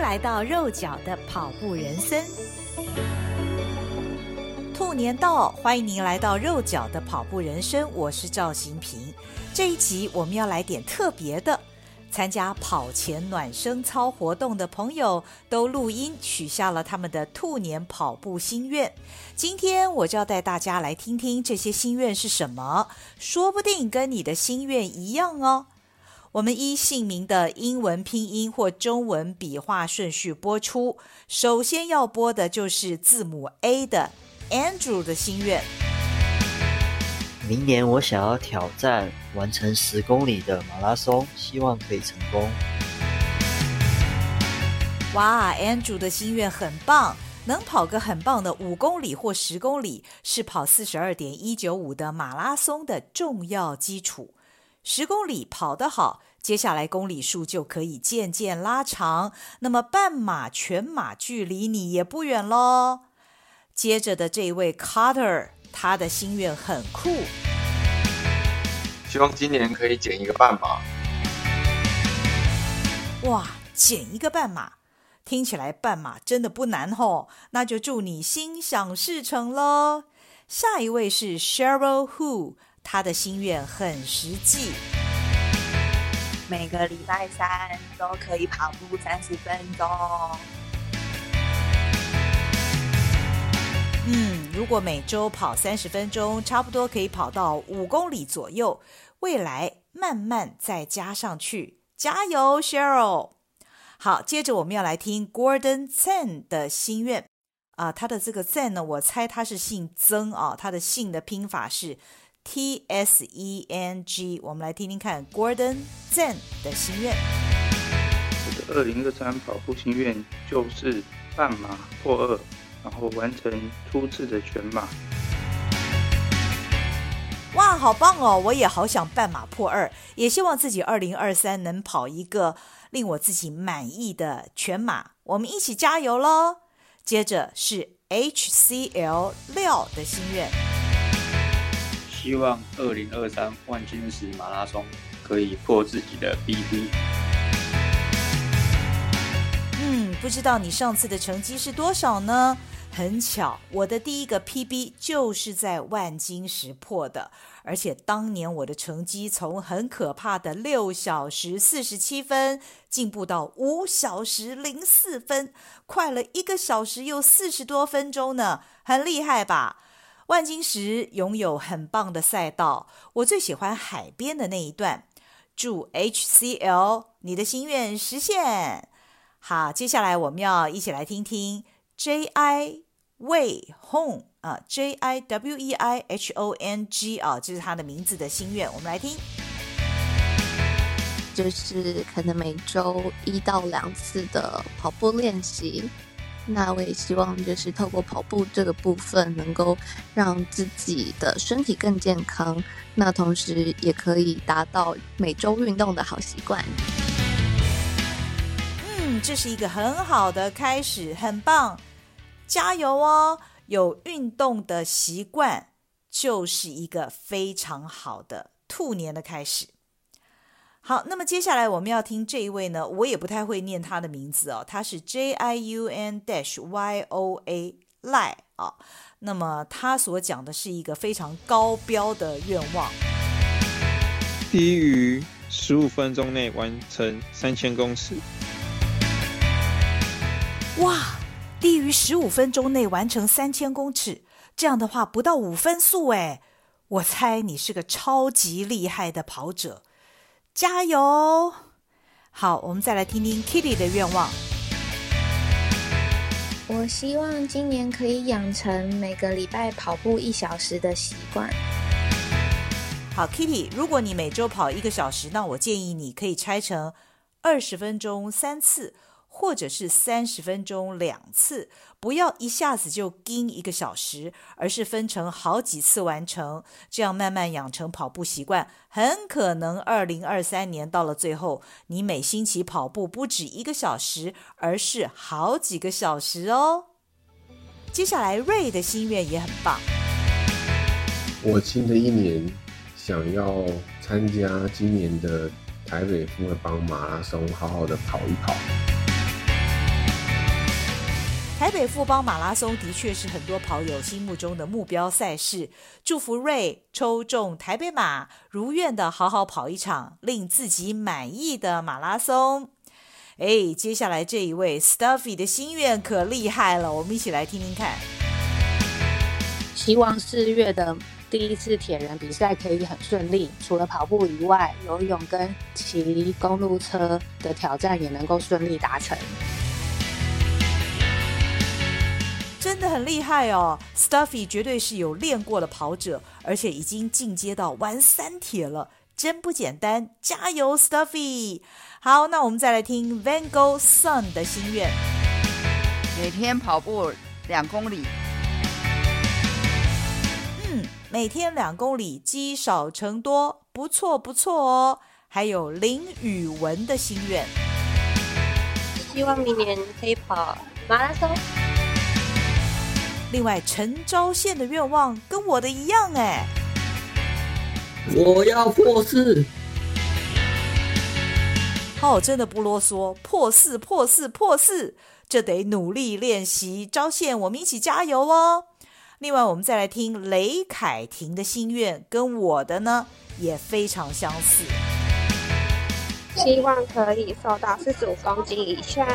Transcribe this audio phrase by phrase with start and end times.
[0.00, 2.24] 来到肉脚的跑步人生。
[4.74, 9.12] 兔年到，欢迎您来到肉脚的跑步人生，我是赵新平。
[9.52, 11.60] 这一集我们要来点特别的，
[12.10, 18.90] 参加跑前暖身操活动的朋友都录音许下了他们的兔年跑步心愿。
[19.36, 22.88] 今天我就要带大家来听听这些心愿是什么，
[23.18, 25.66] 说不定跟你的心愿一样哦。
[26.32, 30.96] 我们依姓名的英文拼音或中文笔画顺序播出。
[31.26, 34.08] 首先要播的就是字母 A 的
[34.48, 35.60] Andrew 的心愿。
[37.48, 42.48] 明年我想要挑战完成十公里的马拉松，希望可以成功。
[45.14, 47.16] 哇，Andrew 的心愿很棒，
[47.46, 54.32] 能跑个很棒的五公里或十公里，是跑四十二点一九五的马拉松的重要基础。
[54.82, 59.32] 十公里跑得好，接下来公里数就可以渐渐拉长。
[59.60, 63.00] 那么半马、全马距离你也不远喽。
[63.74, 67.10] 接着的这位 Carter，他的心愿很酷，
[69.06, 70.80] 希望今年可以减一个半马。
[73.28, 74.72] 哇，减一个半马，
[75.26, 77.28] 听起来半马真的不难吼。
[77.50, 80.04] 那就祝你心想事成喽。
[80.48, 82.54] 下一位是 Cheryl Hu。
[82.92, 84.72] 他的心愿很实际，
[86.48, 89.88] 每个礼拜三都可以跑步三十分钟。
[94.08, 98.80] 嗯，如果每周跑三十分钟，差不多可以跑到五公里左右。
[99.20, 103.34] 未来慢慢再加上去，加油，Cheryl！
[104.00, 107.24] 好，接着我们要来听 Gordon Zen 的心愿
[107.76, 111.96] 啊，他的这个 Zen 呢，我猜他是姓曾啊，他的姓的拼法是。
[112.52, 115.76] T S E N G，我们来听听看 Gordon
[116.12, 116.34] Zhang
[116.64, 117.14] 的心愿。
[117.14, 121.00] 我的二零二三跑步心愿就是
[121.36, 122.40] 半马破二，
[122.82, 124.88] 然后完成初次的全马。
[127.54, 128.36] 哇，好棒哦！
[128.44, 132.56] 我也好想半马破二，也希望自己二零二三能跑一个
[132.90, 135.12] 令我自己满意的全马。
[135.22, 136.56] 我们一起加油喽！
[137.04, 140.79] 接着是 H C L 廖的心愿。
[142.22, 144.84] 希望二零二三万金石马拉松
[145.22, 146.88] 可以破自己的 PB。
[149.80, 152.58] 嗯，不知道你上次的成绩是多少呢？
[152.92, 157.30] 很巧，我的第一个 PB 就是在万金石破的，
[157.62, 162.60] 而且当年我的成绩从很可怕的六小时四十七分
[162.90, 165.54] 进步到五小时零四分，
[165.86, 169.76] 快了一个小时又四十多分钟呢，很厉害吧？
[170.30, 175.08] 万金石拥有很棒的赛道，我最喜欢海边的那一段。
[175.56, 178.88] 祝 HCL 你的心愿实现。
[179.40, 181.64] 好，接下来我们要一起来听听
[181.98, 182.82] JI
[183.18, 188.72] Wei Hong 啊，J I W E I H O N G 啊，这是他的名字的心愿。
[188.72, 189.16] 我们来听，
[191.34, 195.90] 就是可能每周一到两次的跑步练习。
[196.52, 199.76] 那我也希望，就是透过跑步这个部分，能够
[200.14, 202.62] 让自己的身体更健康。
[202.94, 206.64] 那同时也可以达到每周运动的好习惯。
[208.98, 211.78] 嗯，这是一个很好的开始，很棒，
[212.46, 213.38] 加油哦！
[213.66, 215.68] 有运动的习惯，
[216.10, 219.68] 就是一个非常好的兔年的开始。
[220.82, 228.74] 好，那么接下来我们要听这一位呢，我也不太会念他的名字哦，他是 J I U N dash Y O A 赖啊。
[229.20, 232.90] 那么他所讲的是一个非常高标的愿望，
[234.50, 238.16] 低于十五分钟内完成三千公尺。
[240.78, 241.18] 哇，
[241.60, 244.22] 低于十五分钟内完成三千公尺，
[244.56, 246.40] 这样的话不到五分速哎，
[246.88, 249.82] 我猜你是个超级厉害的跑者。
[250.52, 251.52] 加油！
[252.30, 254.28] 好，我们再来听听 Kitty 的愿望。
[256.66, 261.48] 我希望今年可以养成每个礼拜跑步一小时的习惯。
[263.14, 266.92] 好，Kitty，如果你每周跑一个小时，那我建议你可以拆成
[267.42, 268.94] 二十分钟三次。
[269.32, 286.86] 或者是三十分钟两次，不要一下子就盯一个小时，而是分成好几次完成，这样慢慢养成跑步习惯，很可能二零二三年到了最后，你每星期跑步不止一个小时，而是好几个小时哦。
[287.92, 289.80] 接下来瑞的心愿也很棒，
[291.42, 292.46] 我新的一年
[292.96, 293.64] 想要
[294.02, 295.50] 参加今年的
[295.86, 298.54] 台北富邦马拉松，好好的跑一跑。
[301.60, 305.68] 台北富邦马拉松的确是很多跑友心目中的目标赛事。
[306.02, 312.70] 祝福瑞抽中台北马，如愿的好好跑一场令自己满意的马拉松。
[313.36, 317.92] 哎，接下来这一位 Stuffy 的心愿可厉害了，我们一起来听听看。
[319.74, 320.96] 希望四月的
[321.28, 329.14] 第一次铁人比赛可以很顺利，除了跑步以外，游泳跟骑公路车的挑战也能够顺利达成。
[332.60, 340.10] 真的很厉害哦，Stuffy 绝对是有练过的跑者，而且已经进阶到玩三铁了，真不简单！
[340.20, 341.62] 加油，Stuffy！
[342.00, 344.90] 好，那我们再来听 Van Gogh Sun 的心愿，
[346.20, 347.10] 每天跑步
[347.48, 348.04] 两公里。
[350.68, 354.98] 嗯，每天两公里，积少成多，不错不错哦。
[355.28, 357.46] 还有林宇文的心愿，
[359.14, 361.30] 希望明年可以跑马拉松。
[363.32, 366.44] 另外，陈昭宪的愿望跟我的一样哎，
[368.14, 369.44] 我要破四。
[372.02, 374.96] 哦，真的不啰嗦，破四破四破四，
[375.28, 376.84] 这得努力练习。
[376.84, 378.64] 昭宪，我们一起加油哦。
[379.20, 383.06] 另外，我们再来听雷凯婷的心愿，跟我的呢
[383.38, 384.64] 也非常相似，
[386.34, 389.06] 希望可以瘦到四十五公斤以下。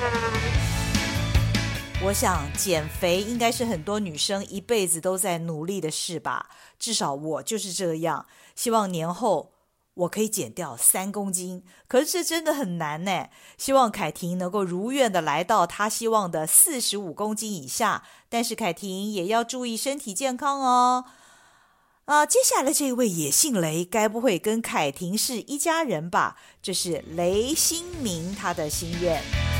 [2.03, 8.27] 我想减肥应该是很多女生一辈子都在努力的事吧，至少我就是这样。
[8.53, 9.53] 希望年后
[9.95, 13.29] 我可以减掉三公斤，可是这真的很难呢。
[13.57, 21.05] 希望凯婷能够如愿的来到她希望的四十五公斤以下，但是凯婷也要注意身体健康哦。
[22.05, 26.37] 啊，接下来这位也姓雷，该不会跟凯婷是一家人吧？
[26.61, 29.54] 这是雷新明他的心愿。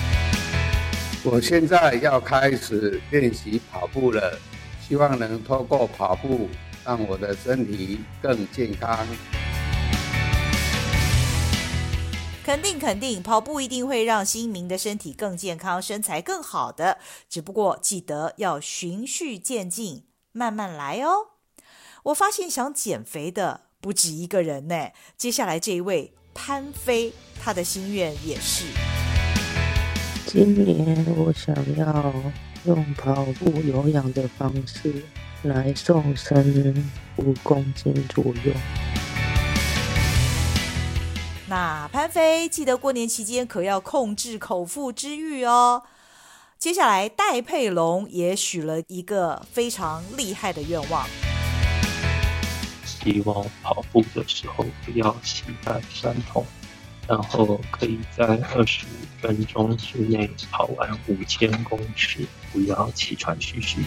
[1.28, 4.40] 我现在要开始练习跑步了，
[4.88, 6.48] 希望能透过跑步
[6.86, 9.08] 让我的身体更健康。
[12.44, 17.00] 肯定肯定，跑步一定会让新明的身体更健康，身材更好的。
[17.28, 21.30] 只不过记得要循序渐进，慢慢来哦。
[22.04, 24.90] 我发现想减肥的不止一个人呢。
[25.18, 27.12] 接下来这一位潘飞，
[27.42, 28.95] 他的心愿也是。
[30.28, 32.14] 今年我想要
[32.66, 35.04] 用跑步有氧的方式
[35.44, 38.52] 来瘦身五公斤左右。
[41.48, 45.84] 那潘飞记得过年期间可要控制口腹之欲哦。
[46.58, 51.08] 接下来戴佩龙也许了一个非常厉害的愿望，
[52.84, 56.44] 希望跑步的时候不要膝盖酸痛。
[57.08, 63.84] 然后可以在二十五分钟之内跑完五千公尺，不要气喘吁吁。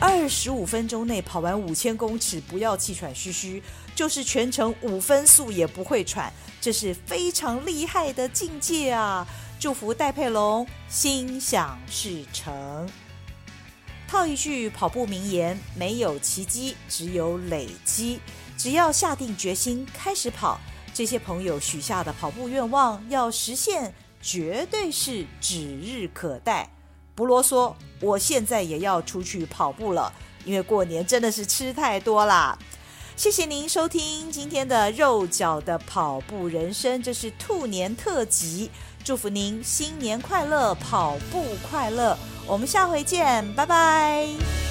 [0.00, 3.62] 二十五分钟内跑完五千公尺，不要气喘吁吁，
[3.94, 9.26] 就是全程五分速也不会喘，这是非常厉害的境界啊！
[9.58, 12.88] 祝福戴佩龙心想事成。
[14.08, 18.20] 套一句跑步名言：没有奇迹，只有累积。
[18.56, 20.58] 只要下定决心开始跑。
[21.00, 26.70] 这些朋友许下的跑步愿望要实现，绝对是指日可待。
[27.14, 27.72] 不啰嗦，
[28.02, 30.12] 我现在也要出去跑步了，
[30.44, 32.58] 因为过年真的是吃太多啦。
[33.16, 38.70] 谢谢您收听今天的肉脚的跑步人生，这是兔年特辑，
[39.02, 42.14] 祝福您新年快乐，跑步快乐。
[42.46, 44.69] 我们下回见，拜拜。